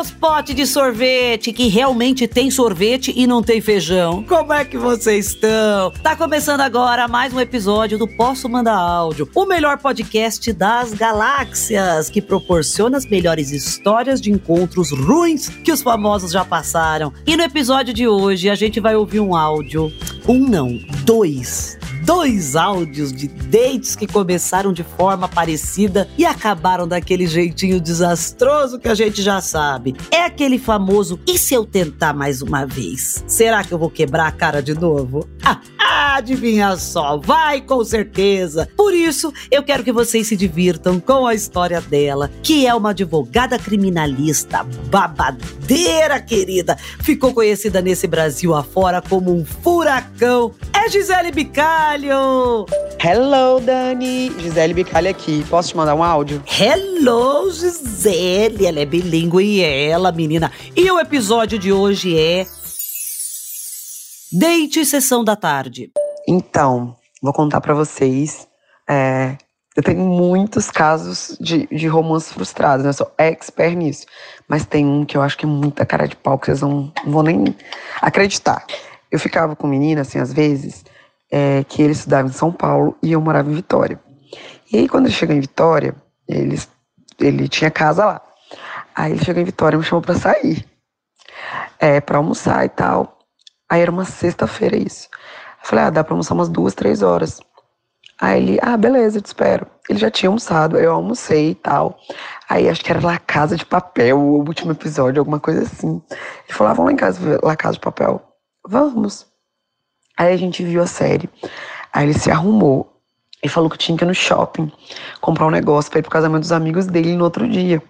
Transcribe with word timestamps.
Meus 0.00 0.10
potes 0.10 0.54
de 0.54 0.66
sorvete, 0.66 1.52
que 1.52 1.68
realmente 1.68 2.26
tem 2.26 2.50
sorvete 2.50 3.12
e 3.14 3.26
não 3.26 3.42
tem 3.42 3.60
feijão. 3.60 4.22
Como 4.22 4.50
é 4.50 4.64
que 4.64 4.78
vocês 4.78 5.26
estão? 5.26 5.90
Tá 6.02 6.16
começando 6.16 6.62
agora 6.62 7.06
mais 7.06 7.34
um 7.34 7.38
episódio 7.38 7.98
do 7.98 8.08
Posso 8.08 8.48
Mandar 8.48 8.78
Áudio, 8.78 9.28
o 9.34 9.44
melhor 9.44 9.76
podcast 9.76 10.54
das 10.54 10.94
galáxias, 10.94 12.08
que 12.08 12.22
proporciona 12.22 12.96
as 12.96 13.04
melhores 13.04 13.50
histórias 13.50 14.22
de 14.22 14.30
encontros 14.30 14.90
ruins 14.90 15.50
que 15.50 15.70
os 15.70 15.82
famosos 15.82 16.32
já 16.32 16.46
passaram. 16.46 17.12
E 17.26 17.36
no 17.36 17.42
episódio 17.42 17.92
de 17.92 18.08
hoje 18.08 18.48
a 18.48 18.54
gente 18.54 18.80
vai 18.80 18.96
ouvir 18.96 19.20
um 19.20 19.36
áudio, 19.36 19.92
um 20.26 20.38
não, 20.38 20.80
dois 21.04 21.78
dois 22.10 22.56
áudios 22.56 23.12
de 23.12 23.28
dates 23.28 23.94
que 23.94 24.04
começaram 24.04 24.72
de 24.72 24.82
forma 24.82 25.28
parecida 25.28 26.08
e 26.18 26.26
acabaram 26.26 26.88
daquele 26.88 27.24
jeitinho 27.24 27.80
desastroso 27.80 28.80
que 28.80 28.88
a 28.88 28.96
gente 28.96 29.22
já 29.22 29.40
sabe. 29.40 29.94
É 30.10 30.24
aquele 30.24 30.58
famoso 30.58 31.20
e 31.24 31.38
se 31.38 31.54
eu 31.54 31.64
tentar 31.64 32.12
mais 32.12 32.42
uma 32.42 32.66
vez? 32.66 33.22
Será 33.28 33.62
que 33.62 33.70
eu 33.70 33.78
vou 33.78 33.88
quebrar 33.88 34.26
a 34.26 34.32
cara 34.32 34.60
de 34.60 34.74
novo? 34.74 35.24
Ah, 35.44 35.60
adivinha 36.00 36.76
só, 36.76 37.16
vai 37.18 37.60
com 37.60 37.84
certeza. 37.84 38.68
Por 38.76 38.94
isso, 38.94 39.32
eu 39.50 39.62
quero 39.62 39.84
que 39.84 39.92
vocês 39.92 40.26
se 40.26 40.36
divirtam 40.36 40.98
com 40.98 41.26
a 41.26 41.34
história 41.34 41.80
dela, 41.80 42.30
que 42.42 42.66
é 42.66 42.74
uma 42.74 42.90
advogada 42.90 43.58
criminalista 43.58 44.64
babadeira, 44.90 46.20
querida. 46.20 46.76
Ficou 47.00 47.34
conhecida 47.34 47.80
nesse 47.80 48.06
Brasil 48.06 48.54
afora 48.54 49.02
como 49.02 49.34
um 49.34 49.44
furacão. 49.44 50.52
É 50.72 50.88
Gisele 50.88 51.30
Bicalho! 51.30 52.66
Hello, 53.02 53.60
Dani! 53.60 54.32
Gisele 54.38 54.74
Bicalho 54.74 55.10
aqui. 55.10 55.44
Posso 55.48 55.70
te 55.70 55.76
mandar 55.76 55.94
um 55.94 56.02
áudio? 56.02 56.42
Hello, 56.46 57.50
Gisele! 57.50 58.66
Ela 58.66 58.80
é 58.80 58.86
bilíngue 58.86 59.42
e 59.42 59.60
ela, 59.62 60.12
menina. 60.12 60.50
E 60.76 60.90
o 60.90 60.98
episódio 60.98 61.58
de 61.58 61.72
hoje 61.72 62.18
é. 62.18 62.46
Date 64.32 64.84
Sessão 64.84 65.24
da 65.24 65.34
Tarde. 65.34 65.90
Então, 66.28 66.94
vou 67.20 67.32
contar 67.32 67.60
pra 67.60 67.74
vocês. 67.74 68.46
é, 68.88 69.36
eu 69.76 69.82
tenho 69.82 70.00
muitos 70.00 70.70
casos 70.70 71.36
de, 71.40 71.66
de 71.66 71.86
romances 71.88 72.32
frustrados, 72.32 72.84
né? 72.84 72.90
Eu 72.90 72.94
sou 72.94 73.12
expert 73.18 73.74
nisso. 73.74 74.06
Mas 74.48 74.64
tem 74.64 74.86
um 74.86 75.04
que 75.04 75.16
eu 75.16 75.22
acho 75.22 75.38
que 75.38 75.44
é 75.44 75.48
muita 75.48 75.86
cara 75.86 76.06
de 76.06 76.14
pau, 76.16 76.38
que 76.38 76.46
vocês 76.46 76.60
não, 76.60 76.92
não 77.04 77.12
vão 77.12 77.22
nem 77.22 77.56
acreditar. 78.00 78.64
Eu 79.10 79.18
ficava 79.18 79.56
com 79.56 79.66
menina, 79.66 80.02
assim, 80.02 80.18
às 80.18 80.32
vezes, 80.32 80.84
é, 81.30 81.64
que 81.64 81.82
ele 81.82 81.92
estudava 81.92 82.28
em 82.28 82.32
São 82.32 82.52
Paulo 82.52 82.96
e 83.02 83.12
eu 83.12 83.20
morava 83.20 83.50
em 83.50 83.54
Vitória. 83.54 84.00
E 84.72 84.78
aí, 84.78 84.88
quando 84.88 85.06
ele 85.06 85.14
chegou 85.14 85.34
em 85.34 85.40
Vitória, 85.40 85.94
ele, 86.28 86.60
ele 87.18 87.48
tinha 87.48 87.70
casa 87.70 88.04
lá. 88.04 88.22
Aí 88.94 89.12
ele 89.12 89.24
chegou 89.24 89.42
em 89.42 89.46
Vitória 89.46 89.76
e 89.76 89.78
me 89.78 89.84
chamou 89.84 90.02
pra 90.02 90.14
sair. 90.14 90.64
É, 91.78 92.00
pra 92.00 92.18
almoçar 92.18 92.64
e 92.64 92.68
tal. 92.68 93.19
Aí 93.70 93.80
era 93.80 93.90
uma 93.90 94.04
sexta-feira 94.04 94.76
isso. 94.76 95.08
Eu 95.62 95.68
falei, 95.68 95.84
ah, 95.84 95.90
dá 95.90 96.02
pra 96.02 96.12
almoçar 96.12 96.34
umas 96.34 96.48
duas, 96.48 96.74
três 96.74 97.02
horas. 97.02 97.40
Aí 98.20 98.42
ele, 98.42 98.58
ah, 98.60 98.76
beleza, 98.76 99.18
eu 99.18 99.22
te 99.22 99.26
espero. 99.26 99.66
Ele 99.88 99.98
já 99.98 100.10
tinha 100.10 100.28
almoçado, 100.28 100.76
eu 100.76 100.92
almocei 100.92 101.50
e 101.50 101.54
tal. 101.54 101.96
Aí 102.48 102.68
acho 102.68 102.84
que 102.84 102.90
era 102.90 103.00
La 103.00 103.18
Casa 103.18 103.56
de 103.56 103.64
Papel, 103.64 104.18
o 104.18 104.38
último 104.38 104.72
episódio, 104.72 105.20
alguma 105.20 105.38
coisa 105.38 105.62
assim. 105.62 106.02
Ele 106.10 106.52
falou, 106.52 106.72
ah, 106.72 106.74
vamos 106.74 106.90
lá 106.90 106.92
em 106.92 106.96
casa 106.96 107.20
ver 107.20 107.40
La 107.42 107.56
Casa 107.56 107.74
de 107.74 107.80
Papel. 107.80 108.20
Vamos. 108.66 109.26
Aí 110.18 110.34
a 110.34 110.36
gente 110.36 110.64
viu 110.64 110.82
a 110.82 110.86
série. 110.86 111.30
Aí 111.92 112.06
ele 112.06 112.18
se 112.18 112.30
arrumou 112.30 113.00
e 113.42 113.48
falou 113.48 113.70
que 113.70 113.78
tinha 113.78 113.96
que 113.96 114.04
ir 114.04 114.06
no 114.06 114.14
shopping 114.14 114.70
comprar 115.20 115.46
um 115.46 115.50
negócio 115.50 115.90
pra 115.90 116.00
ir 116.00 116.02
pro 116.02 116.10
casamento 116.10 116.42
dos 116.42 116.52
amigos 116.52 116.86
dele 116.86 117.16
no 117.16 117.24
outro 117.24 117.48
dia. 117.48 117.82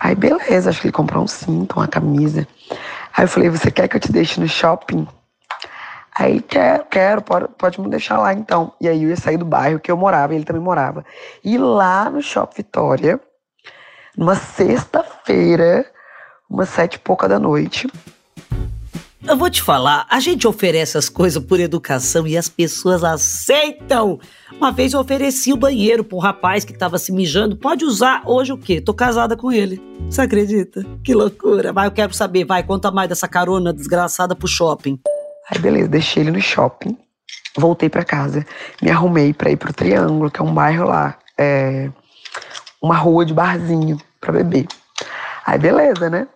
Aí 0.00 0.14
beleza, 0.14 0.70
acho 0.70 0.80
que 0.80 0.86
ele 0.86 0.92
comprou 0.92 1.22
um 1.22 1.28
cinto, 1.28 1.76
uma 1.76 1.86
camisa. 1.86 2.48
Aí 3.18 3.24
eu 3.24 3.28
falei, 3.28 3.50
você 3.50 3.68
quer 3.68 3.88
que 3.88 3.96
eu 3.96 4.00
te 4.00 4.12
deixe 4.12 4.38
no 4.38 4.46
shopping? 4.46 5.04
Aí, 6.16 6.40
quero, 6.40 6.84
quero, 6.84 7.20
pode, 7.20 7.48
pode 7.58 7.80
me 7.80 7.90
deixar 7.90 8.16
lá 8.16 8.32
então. 8.32 8.72
E 8.80 8.88
aí 8.88 9.02
eu 9.02 9.08
ia 9.08 9.16
sair 9.16 9.36
do 9.36 9.44
bairro 9.44 9.80
que 9.80 9.90
eu 9.90 9.96
morava, 9.96 10.32
e 10.32 10.36
ele 10.36 10.44
também 10.44 10.62
morava. 10.62 11.04
E 11.44 11.58
lá 11.58 12.08
no 12.08 12.22
Shopping 12.22 12.58
Vitória, 12.58 13.20
numa 14.16 14.36
sexta-feira, 14.36 15.84
umas 16.48 16.68
sete 16.68 16.94
e 16.94 16.98
pouca 17.00 17.26
da 17.26 17.40
noite, 17.40 17.88
Eu 19.26 19.36
vou 19.36 19.50
te 19.50 19.60
falar, 19.60 20.06
a 20.08 20.20
gente 20.20 20.46
oferece 20.46 20.96
as 20.96 21.08
coisas 21.08 21.42
por 21.44 21.58
educação 21.58 22.24
e 22.24 22.38
as 22.38 22.48
pessoas 22.48 23.02
aceitam. 23.02 24.20
Uma 24.52 24.70
vez 24.70 24.92
eu 24.92 25.00
ofereci 25.00 25.52
o 25.52 25.56
banheiro 25.56 26.04
pra 26.04 26.16
um 26.16 26.20
rapaz 26.20 26.64
que 26.64 26.72
tava 26.72 26.98
se 26.98 27.12
mijando. 27.12 27.56
Pode 27.56 27.84
usar 27.84 28.22
hoje 28.24 28.52
o 28.52 28.56
quê? 28.56 28.80
Tô 28.80 28.94
casada 28.94 29.36
com 29.36 29.50
ele. 29.50 29.82
Você 30.10 30.22
acredita? 30.22 30.84
Que 31.04 31.14
loucura. 31.14 31.72
Vai, 31.72 31.86
eu 31.86 31.92
quero 31.92 32.12
saber. 32.14 32.44
Vai, 32.44 32.62
conta 32.62 32.90
mais 32.90 33.08
dessa 33.08 33.28
carona 33.28 33.72
desgraçada 33.72 34.34
pro 34.34 34.48
shopping. 34.48 34.98
Aí 35.50 35.58
beleza, 35.58 35.88
deixei 35.88 36.22
ele 36.22 36.30
no 36.30 36.40
shopping, 36.40 36.96
voltei 37.56 37.88
pra 37.88 38.04
casa, 38.04 38.44
me 38.82 38.90
arrumei 38.90 39.32
pra 39.32 39.50
ir 39.50 39.56
pro 39.56 39.72
Triângulo, 39.72 40.30
que 40.30 40.40
é 40.40 40.44
um 40.44 40.52
bairro 40.52 40.86
lá, 40.86 41.16
é, 41.38 41.90
uma 42.82 42.96
rua 42.96 43.24
de 43.24 43.32
barzinho 43.32 43.98
pra 44.20 44.30
beber. 44.30 44.66
Aí 45.46 45.58
beleza, 45.58 46.10
né? 46.10 46.28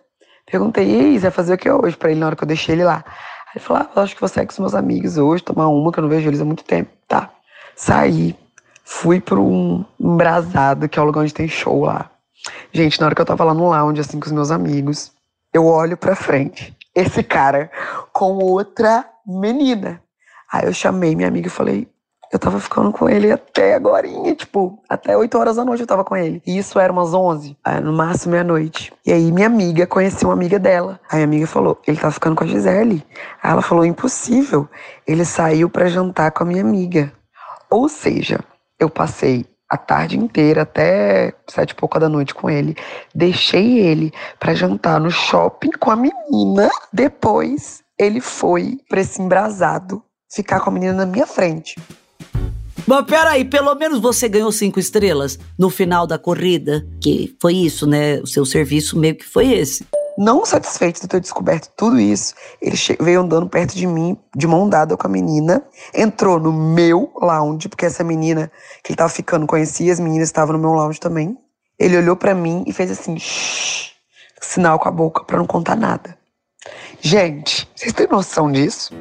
Perguntei, 0.49 0.89
e 0.89 0.99
aí, 0.99 1.17
vai 1.19 1.29
fazer 1.29 1.53
o 1.53 1.57
que 1.57 1.69
hoje 1.69 1.95
pra 1.95 2.09
ele 2.09 2.19
na 2.19 2.25
hora 2.25 2.35
que 2.35 2.43
eu 2.43 2.47
deixei 2.47 2.73
ele 2.73 2.83
lá? 2.83 3.03
Aí 3.05 3.57
ele 3.57 3.63
falou, 3.63 3.87
ah, 3.95 4.01
acho 4.01 4.15
que 4.15 4.21
vou 4.21 4.29
sair 4.29 4.47
com 4.47 4.53
os 4.53 4.59
meus 4.59 4.73
amigos 4.73 5.17
hoje, 5.17 5.43
tomar 5.43 5.67
uma, 5.67 5.91
que 5.91 5.99
eu 5.99 6.01
não 6.01 6.09
vejo 6.09 6.27
eles 6.27 6.41
há 6.41 6.45
muito 6.45 6.63
tempo. 6.63 6.89
Tá. 7.07 7.29
Saí, 7.75 8.35
fui 8.83 9.21
pro 9.21 9.43
um 9.43 9.85
embrasado, 9.99 10.89
que 10.89 10.97
é 10.97 11.01
o 11.01 11.05
lugar 11.05 11.21
onde 11.21 11.33
tem 11.33 11.47
show 11.47 11.85
lá. 11.85 12.09
Gente, 12.71 12.99
na 12.99 13.07
hora 13.07 13.15
que 13.15 13.21
eu 13.21 13.25
tava 13.25 13.43
lá 13.43 13.53
no 13.53 13.69
lounge, 13.69 14.01
assim, 14.01 14.19
com 14.19 14.25
os 14.25 14.31
meus 14.31 14.51
amigos, 14.51 15.11
eu 15.53 15.65
olho 15.65 15.95
pra 15.95 16.15
frente, 16.15 16.75
esse 16.95 17.23
cara 17.23 17.71
com 18.11 18.37
outra 18.37 19.05
menina. 19.25 20.01
Aí 20.51 20.65
eu 20.65 20.73
chamei 20.73 21.15
minha 21.15 21.27
amiga 21.27 21.47
e 21.47 21.51
falei, 21.51 21.87
eu 22.31 22.39
tava 22.39 22.59
ficando 22.59 22.91
com 22.91 23.07
ele 23.07 23.31
até 23.31 23.75
agorinha, 23.75 24.33
tipo, 24.33 24.81
até 24.89 25.15
8 25.15 25.37
horas 25.37 25.55
da 25.55 25.63
noite 25.63 25.81
eu 25.81 25.87
tava 25.87 26.03
com 26.03 26.17
ele. 26.17 26.41
E 26.47 26.57
isso 26.57 26.79
era 26.79 26.91
umas 26.91 27.13
11, 27.13 27.55
aí, 27.63 27.79
no 27.79 27.93
máximo 27.93 28.31
meia-noite. 28.31 28.91
E 29.05 29.13
aí 29.13 29.31
minha 29.31 29.45
amiga 29.45 29.85
conheceu 29.85 30.29
uma 30.29 30.33
amiga 30.33 30.57
dela. 30.57 30.99
Aí 31.11 31.17
minha 31.17 31.25
amiga 31.25 31.47
falou, 31.47 31.79
ele 31.87 31.97
tá 31.97 32.09
ficando 32.09 32.35
com 32.35 32.43
a 32.43 32.47
Gisele. 32.47 33.05
Aí 33.41 33.51
ela 33.51 33.61
falou, 33.61 33.85
impossível. 33.85 34.67
Ele 35.05 35.23
saiu 35.23 35.69
pra 35.69 35.85
jantar 35.85 36.31
com 36.31 36.43
a 36.43 36.47
minha 36.47 36.61
amiga. 36.61 37.13
Ou 37.69 37.87
seja, 37.87 38.39
eu 38.79 38.89
passei 38.89 39.45
a 39.73 39.77
tarde 39.77 40.19
inteira 40.19 40.61
até 40.61 41.33
sete 41.49 41.71
e 41.71 41.75
pouca 41.75 41.99
da 41.99 42.07
noite 42.07 42.31
com 42.31 42.47
ele. 42.47 42.75
Deixei 43.13 43.79
ele 43.79 44.13
pra 44.39 44.53
jantar 44.53 44.99
no 44.99 45.09
shopping 45.09 45.71
com 45.79 45.89
a 45.89 45.95
menina. 45.95 46.69
Depois 46.93 47.81
ele 47.97 48.21
foi 48.21 48.77
pra 48.87 49.01
esse 49.01 49.19
embrasado 49.19 50.03
ficar 50.31 50.59
com 50.59 50.69
a 50.69 50.73
menina 50.73 50.93
na 50.93 51.05
minha 51.07 51.25
frente. 51.25 51.75
Mas 52.85 53.05
peraí, 53.07 53.45
pelo 53.45 53.73
menos 53.73 53.99
você 53.99 54.29
ganhou 54.29 54.51
cinco 54.51 54.79
estrelas 54.79 55.39
no 55.57 55.71
final 55.71 56.05
da 56.05 56.19
corrida. 56.19 56.85
Que 57.01 57.35
foi 57.41 57.55
isso, 57.55 57.87
né? 57.87 58.19
O 58.19 58.27
seu 58.27 58.45
serviço 58.45 58.99
meio 58.99 59.15
que 59.15 59.25
foi 59.25 59.53
esse. 59.53 59.87
Não 60.17 60.45
satisfeito 60.45 61.01
de 61.01 61.07
ter 61.07 61.19
descoberto 61.19 61.71
tudo 61.75 61.99
isso, 61.99 62.35
ele 62.61 62.77
veio 62.99 63.21
andando 63.21 63.49
perto 63.49 63.75
de 63.75 63.87
mim, 63.87 64.17
de 64.35 64.45
mão 64.45 64.69
dada 64.69 64.95
com 64.95 65.07
a 65.07 65.09
menina, 65.09 65.63
entrou 65.93 66.39
no 66.39 66.53
meu 66.53 67.11
lounge, 67.19 67.67
porque 67.67 67.85
essa 67.85 68.03
menina 68.03 68.51
que 68.83 68.91
ele 68.91 68.97
tava 68.97 69.09
ficando 69.09 69.47
conhecia, 69.47 69.91
as 69.91 69.99
meninas 69.99 70.29
estavam 70.29 70.53
no 70.53 70.59
meu 70.59 70.73
lounge 70.73 70.99
também. 70.99 71.35
Ele 71.79 71.97
olhou 71.97 72.15
pra 72.15 72.35
mim 72.35 72.63
e 72.67 72.71
fez 72.71 72.91
assim, 72.91 73.17
sinal 74.39 74.77
com 74.77 74.87
a 74.87 74.91
boca 74.91 75.23
pra 75.23 75.37
não 75.37 75.47
contar 75.47 75.75
nada. 75.75 76.15
Gente, 77.01 77.67
vocês 77.75 77.91
têm 77.91 78.07
noção 78.07 78.51
disso? 78.51 78.93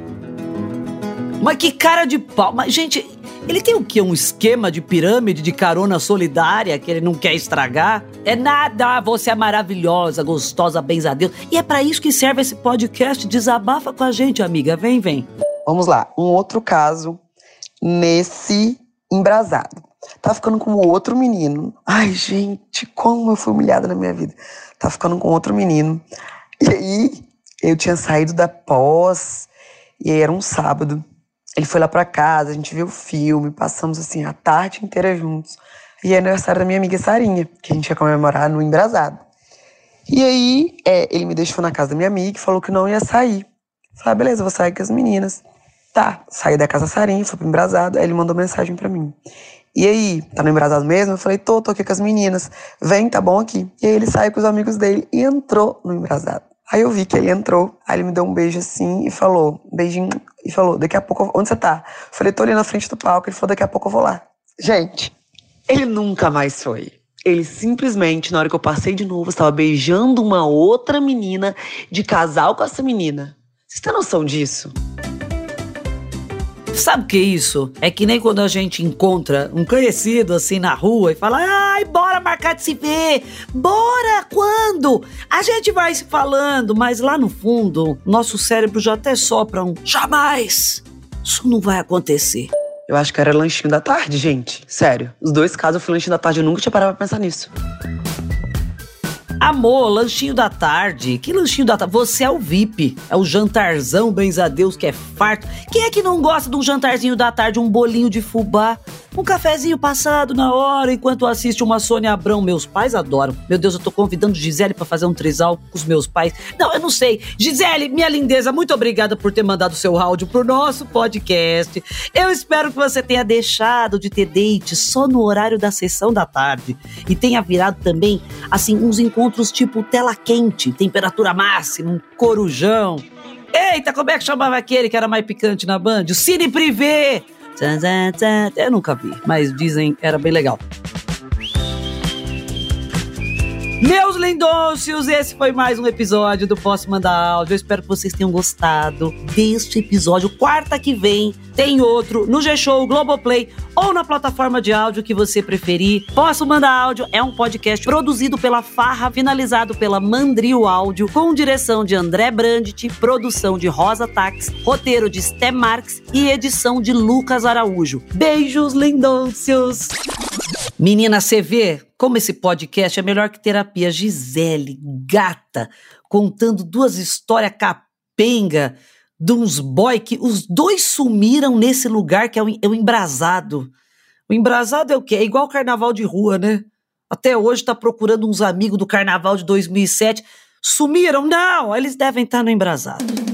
Mas 1.42 1.56
que 1.56 1.72
cara 1.72 2.04
de 2.04 2.18
pau. 2.18 2.52
Mas, 2.52 2.72
gente, 2.72 3.06
ele 3.48 3.60
tem 3.60 3.74
o 3.74 3.84
quê? 3.84 4.00
Um 4.00 4.14
esquema 4.14 4.70
de 4.70 4.80
pirâmide 4.80 5.42
de 5.42 5.52
carona 5.52 5.98
solidária 5.98 6.78
que 6.78 6.90
ele 6.90 7.00
não 7.00 7.14
quer 7.14 7.34
estragar? 7.34 8.04
É 8.24 8.36
nada, 8.36 9.00
você 9.00 9.30
é 9.30 9.34
maravilhosa, 9.34 10.22
gostosa, 10.22 10.80
bens 10.80 11.04
a 11.04 11.12
Deus. 11.12 11.32
E 11.50 11.56
é 11.56 11.62
pra 11.62 11.82
isso 11.82 12.00
que 12.00 12.12
serve 12.12 12.40
esse 12.40 12.54
podcast. 12.54 13.26
Desabafa 13.26 13.92
com 13.92 14.04
a 14.04 14.12
gente, 14.12 14.42
amiga. 14.42 14.76
Vem, 14.76 15.00
vem. 15.00 15.26
Vamos 15.66 15.88
lá, 15.88 16.08
um 16.16 16.22
outro 16.22 16.60
caso 16.60 17.18
nesse 17.82 18.78
embrasado. 19.12 19.82
Tá 20.20 20.32
ficando 20.32 20.56
com 20.58 20.72
outro 20.74 21.16
menino. 21.16 21.74
Ai, 21.84 22.12
gente, 22.12 22.86
como 22.86 23.32
eu 23.32 23.36
fui 23.36 23.52
humilhada 23.52 23.88
na 23.88 23.94
minha 23.94 24.14
vida. 24.14 24.32
Tá 24.78 24.88
ficando 24.88 25.18
com 25.18 25.28
outro 25.28 25.52
menino. 25.52 26.00
E 26.60 26.68
aí, 26.68 27.24
eu 27.60 27.76
tinha 27.76 27.96
saído 27.96 28.32
da 28.32 28.46
pós, 28.46 29.48
e 30.00 30.12
aí 30.12 30.20
era 30.20 30.30
um 30.30 30.40
sábado. 30.40 31.04
Ele 31.56 31.66
foi 31.66 31.80
lá 31.80 31.88
pra 31.88 32.04
casa, 32.04 32.50
a 32.50 32.54
gente 32.54 32.72
viu 32.72 32.86
o 32.86 32.90
filme, 32.90 33.50
passamos 33.50 33.98
assim 33.98 34.24
a 34.24 34.32
tarde 34.32 34.80
inteira 34.84 35.16
juntos. 35.16 35.56
E 36.04 36.14
é 36.14 36.18
aniversário 36.18 36.60
da 36.60 36.64
minha 36.64 36.78
amiga 36.78 36.98
Sarinha, 36.98 37.48
que 37.62 37.72
a 37.72 37.76
gente 37.76 37.88
ia 37.88 37.96
comemorar 37.96 38.48
no 38.48 38.60
Embrasado. 38.60 39.18
E 40.08 40.22
aí, 40.22 40.76
é, 40.84 41.08
ele 41.14 41.24
me 41.24 41.34
deixou 41.34 41.62
na 41.62 41.70
casa 41.70 41.90
da 41.90 41.96
minha 41.96 42.08
amiga 42.08 42.36
e 42.36 42.40
falou 42.40 42.60
que 42.60 42.72
não 42.72 42.88
ia 42.88 42.98
sair. 43.00 43.46
Falei, 43.96 44.12
ah, 44.12 44.14
beleza, 44.14 44.42
vou 44.42 44.50
sair 44.50 44.72
com 44.72 44.82
as 44.82 44.90
meninas. 44.90 45.44
Tá, 45.94 46.24
saí 46.28 46.56
da 46.56 46.66
casa 46.66 46.86
da 46.86 46.90
Sarinha, 46.90 47.24
fui 47.24 47.38
pro 47.38 47.46
Embrasado, 47.46 47.98
aí 47.98 48.04
ele 48.04 48.14
mandou 48.14 48.34
mensagem 48.34 48.74
pra 48.74 48.88
mim. 48.88 49.12
E 49.74 49.86
aí, 49.86 50.22
tá 50.34 50.42
no 50.42 50.50
embrasado 50.50 50.84
mesmo? 50.84 51.14
Eu 51.14 51.18
falei, 51.18 51.38
tô, 51.38 51.62
tô 51.62 51.70
aqui 51.70 51.82
com 51.82 51.92
as 51.92 52.00
meninas. 52.00 52.50
Vem, 52.80 53.08
tá 53.08 53.20
bom 53.20 53.38
aqui. 53.40 53.70
E 53.80 53.86
aí 53.86 53.92
ele 53.92 54.06
saiu 54.06 54.30
com 54.30 54.38
os 54.38 54.44
amigos 54.44 54.76
dele 54.76 55.08
e 55.10 55.22
entrou 55.22 55.80
no 55.82 55.94
embrasado. 55.94 56.44
Aí 56.70 56.82
eu 56.82 56.90
vi 56.90 57.06
que 57.06 57.16
ele 57.16 57.30
entrou, 57.30 57.78
aí 57.86 57.96
ele 57.96 58.04
me 58.04 58.12
deu 58.12 58.24
um 58.24 58.34
beijo 58.34 58.58
assim 58.58 59.06
e 59.06 59.10
falou, 59.10 59.60
beijinho, 59.72 60.10
e 60.44 60.50
falou, 60.50 60.78
daqui 60.78 60.96
a 60.96 61.00
pouco, 61.00 61.30
onde 61.34 61.48
você 61.48 61.56
tá? 61.56 61.84
Eu 61.86 62.08
falei, 62.12 62.32
tô 62.32 62.42
ali 62.42 62.54
na 62.54 62.64
frente 62.64 62.88
do 62.88 62.96
palco. 62.96 63.28
Ele 63.28 63.36
falou, 63.36 63.48
daqui 63.48 63.62
a 63.62 63.68
pouco 63.68 63.88
eu 63.88 63.92
vou 63.92 64.02
lá. 64.02 64.22
Gente, 64.60 65.14
ele 65.68 65.84
nunca 65.84 66.30
mais 66.30 66.62
foi. 66.62 66.92
Ele 67.24 67.44
simplesmente, 67.44 68.32
na 68.32 68.40
hora 68.40 68.48
que 68.48 68.54
eu 68.54 68.60
passei 68.60 68.94
de 68.94 69.04
novo, 69.04 69.30
estava 69.30 69.50
beijando 69.50 70.22
uma 70.22 70.44
outra 70.44 71.00
menina 71.00 71.54
de 71.90 72.02
casal 72.02 72.56
com 72.56 72.64
essa 72.64 72.82
menina. 72.82 73.36
Vocês 73.68 73.80
têm 73.80 73.92
noção 73.92 74.24
disso? 74.24 74.72
Sabe 76.74 77.04
o 77.04 77.06
que 77.06 77.16
é 77.16 77.20
isso? 77.20 77.70
É 77.80 77.90
que 77.90 78.06
nem 78.06 78.18
quando 78.18 78.40
a 78.40 78.48
gente 78.48 78.82
encontra 78.82 79.50
um 79.54 79.64
conhecido 79.64 80.34
assim 80.34 80.58
na 80.58 80.74
rua 80.74 81.12
e 81.12 81.14
fala: 81.14 81.38
ai, 81.38 81.84
bora 81.84 82.18
marcar 82.18 82.54
de 82.54 82.62
se 82.62 82.74
ver! 82.74 83.22
Bora! 83.54 84.24
Quando? 84.30 85.04
A 85.30 85.42
gente 85.42 85.70
vai 85.70 85.94
se 85.94 86.04
falando, 86.04 86.74
mas 86.74 86.98
lá 86.98 87.18
no 87.18 87.28
fundo, 87.28 87.98
nosso 88.04 88.38
cérebro 88.38 88.80
já 88.80 88.94
até 88.94 89.14
sopra 89.14 89.62
um 89.62 89.74
jamais! 89.84 90.82
Isso 91.22 91.46
não 91.46 91.60
vai 91.60 91.78
acontecer. 91.78 92.48
Eu 92.88 92.96
acho 92.96 93.12
que 93.12 93.20
era 93.20 93.32
lanchinho 93.32 93.70
da 93.70 93.80
tarde, 93.80 94.18
gente. 94.18 94.64
Sério. 94.66 95.12
Os 95.20 95.32
dois 95.32 95.54
casos 95.54 95.76
eu 95.76 95.80
fui 95.80 95.94
lanchinho 95.94 96.10
da 96.10 96.18
tarde, 96.18 96.40
eu 96.40 96.44
nunca 96.44 96.60
tinha 96.60 96.72
parado 96.72 96.96
pra 96.96 97.06
pensar 97.06 97.18
nisso. 97.18 97.50
Amor, 99.40 99.88
lanchinho 99.88 100.34
da 100.34 100.48
tarde. 100.48 101.18
Que 101.18 101.32
lanchinho 101.32 101.66
da 101.66 101.76
tarde? 101.76 101.92
Você 101.92 102.24
é 102.24 102.30
o 102.30 102.38
VIP. 102.38 102.96
É 103.10 103.16
o 103.16 103.24
jantarzão, 103.24 104.12
bens 104.12 104.38
a 104.38 104.48
Deus, 104.48 104.76
que 104.76 104.86
é 104.86 104.92
farto. 104.92 105.48
Quem 105.70 105.82
é 105.82 105.90
que 105.90 106.02
não 106.02 106.22
gosta 106.22 106.48
de 106.48 106.56
um 106.56 106.62
jantarzinho 106.62 107.16
da 107.16 107.32
tarde, 107.32 107.58
um 107.58 107.68
bolinho 107.68 108.08
de 108.08 108.22
fubá? 108.22 108.78
Um 109.16 109.22
cafezinho 109.22 109.76
passado 109.76 110.32
na 110.32 110.54
hora 110.54 110.90
enquanto 110.90 111.26
assiste 111.26 111.62
uma 111.62 111.78
Sônia 111.78 112.14
Abrão. 112.14 112.40
Meus 112.40 112.64
pais 112.64 112.94
adoram. 112.94 113.36
Meu 113.46 113.58
Deus, 113.58 113.74
eu 113.74 113.80
tô 113.80 113.90
convidando 113.90 114.34
Gisele 114.34 114.72
para 114.72 114.86
fazer 114.86 115.04
um 115.04 115.12
trisal 115.12 115.58
com 115.58 115.76
os 115.76 115.84
meus 115.84 116.06
pais. 116.06 116.32
Não, 116.58 116.72
eu 116.72 116.80
não 116.80 116.88
sei. 116.88 117.20
Gisele, 117.36 117.90
minha 117.90 118.08
lindeza, 118.08 118.50
muito 118.50 118.72
obrigada 118.72 119.14
por 119.14 119.30
ter 119.30 119.42
mandado 119.42 119.74
seu 119.74 119.98
áudio 119.98 120.26
pro 120.26 120.42
nosso 120.42 120.86
podcast. 120.86 121.84
Eu 122.14 122.30
espero 122.30 122.70
que 122.70 122.76
você 122.76 123.02
tenha 123.02 123.22
deixado 123.22 123.98
de 123.98 124.08
ter 124.08 124.24
date 124.24 124.74
só 124.74 125.06
no 125.06 125.20
horário 125.20 125.58
da 125.58 125.70
sessão 125.70 126.10
da 126.10 126.24
tarde 126.24 126.74
e 127.06 127.14
tenha 127.14 127.42
virado 127.42 127.82
também, 127.82 128.22
assim, 128.50 128.76
uns 128.76 128.98
encontros 128.98 129.52
tipo 129.52 129.82
tela 129.82 130.14
quente, 130.16 130.72
temperatura 130.72 131.34
máxima, 131.34 131.90
um 131.90 132.00
corujão. 132.16 132.96
Eita, 133.52 133.92
como 133.92 134.10
é 134.10 134.16
que 134.16 134.24
chamava 134.24 134.56
aquele 134.56 134.88
que 134.88 134.96
era 134.96 135.06
mais 135.06 135.26
picante 135.26 135.66
na 135.66 135.78
Band? 135.78 136.06
O 136.08 136.14
Cine 136.14 136.48
Privé! 136.48 137.22
Eu 138.56 138.70
nunca 138.70 138.94
vi, 138.94 139.12
mas 139.26 139.54
dizem 139.54 139.96
era 140.00 140.18
bem 140.18 140.32
legal. 140.32 140.58
Meus 143.82 144.14
lindôncios, 144.14 145.08
esse 145.08 145.34
foi 145.34 145.50
mais 145.50 145.76
um 145.76 145.84
episódio 145.88 146.46
do 146.46 146.54
Posso 146.54 146.88
Mandar 146.88 147.18
Áudio. 147.18 147.52
Eu 147.52 147.56
espero 147.56 147.82
que 147.82 147.88
vocês 147.88 148.12
tenham 148.12 148.30
gostado 148.30 149.10
deste 149.34 149.80
episódio. 149.80 150.30
Quarta 150.30 150.78
que 150.78 150.94
vem 150.94 151.34
tem 151.56 151.80
outro 151.80 152.24
no 152.24 152.40
G-Show, 152.40 152.86
Globoplay 152.86 153.48
ou 153.74 153.92
na 153.92 154.04
plataforma 154.04 154.62
de 154.62 154.72
áudio 154.72 155.02
que 155.02 155.12
você 155.12 155.42
preferir. 155.42 156.04
Posso 156.14 156.46
Mandar 156.46 156.70
Áudio 156.70 157.08
é 157.10 157.20
um 157.20 157.34
podcast 157.34 157.84
produzido 157.84 158.38
pela 158.38 158.62
Farra, 158.62 159.10
finalizado 159.10 159.74
pela 159.74 159.98
Mandrio 159.98 160.64
Áudio, 160.64 161.10
com 161.10 161.34
direção 161.34 161.84
de 161.84 161.96
André 161.96 162.30
Brandt, 162.30 162.88
produção 163.00 163.58
de 163.58 163.66
Rosa 163.66 164.06
Tax, 164.06 164.52
roteiro 164.64 165.10
de 165.10 165.20
Sté 165.20 165.50
Marx 165.50 166.00
e 166.14 166.30
edição 166.30 166.80
de 166.80 166.92
Lucas 166.92 167.44
Araújo. 167.44 168.00
Beijos, 168.14 168.74
lindôncios! 168.74 169.88
Menina, 170.82 171.20
você 171.20 171.40
vê 171.40 171.80
como 171.96 172.16
esse 172.16 172.32
podcast 172.32 172.98
é 172.98 173.02
melhor 173.04 173.30
que 173.30 173.40
terapia. 173.40 173.88
Gisele, 173.88 174.80
gata, 175.08 175.70
contando 176.08 176.64
duas 176.64 176.98
histórias 176.98 177.52
capenga 177.56 178.74
de 179.18 179.32
uns 179.32 179.60
boy 179.60 180.00
que 180.00 180.18
os 180.20 180.44
dois 180.44 180.82
sumiram 180.82 181.56
nesse 181.56 181.86
lugar 181.86 182.28
que 182.28 182.36
é 182.36 182.42
o, 182.42 182.48
é 182.48 182.66
o 182.66 182.74
embrasado. 182.74 183.70
O 184.28 184.34
embrasado 184.34 184.92
é 184.92 184.96
o 184.96 185.02
quê? 185.02 185.14
É 185.14 185.22
igual 185.22 185.46
carnaval 185.46 185.92
de 185.92 186.02
rua, 186.02 186.36
né? 186.36 186.64
Até 187.08 187.36
hoje 187.36 187.62
tá 187.62 187.76
procurando 187.76 188.28
uns 188.28 188.40
amigos 188.40 188.76
do 188.76 188.84
carnaval 188.84 189.36
de 189.36 189.44
2007. 189.44 190.24
Sumiram? 190.60 191.24
Não, 191.28 191.76
eles 191.76 191.94
devem 191.94 192.24
estar 192.24 192.42
no 192.42 192.50
embrasado. 192.50 193.31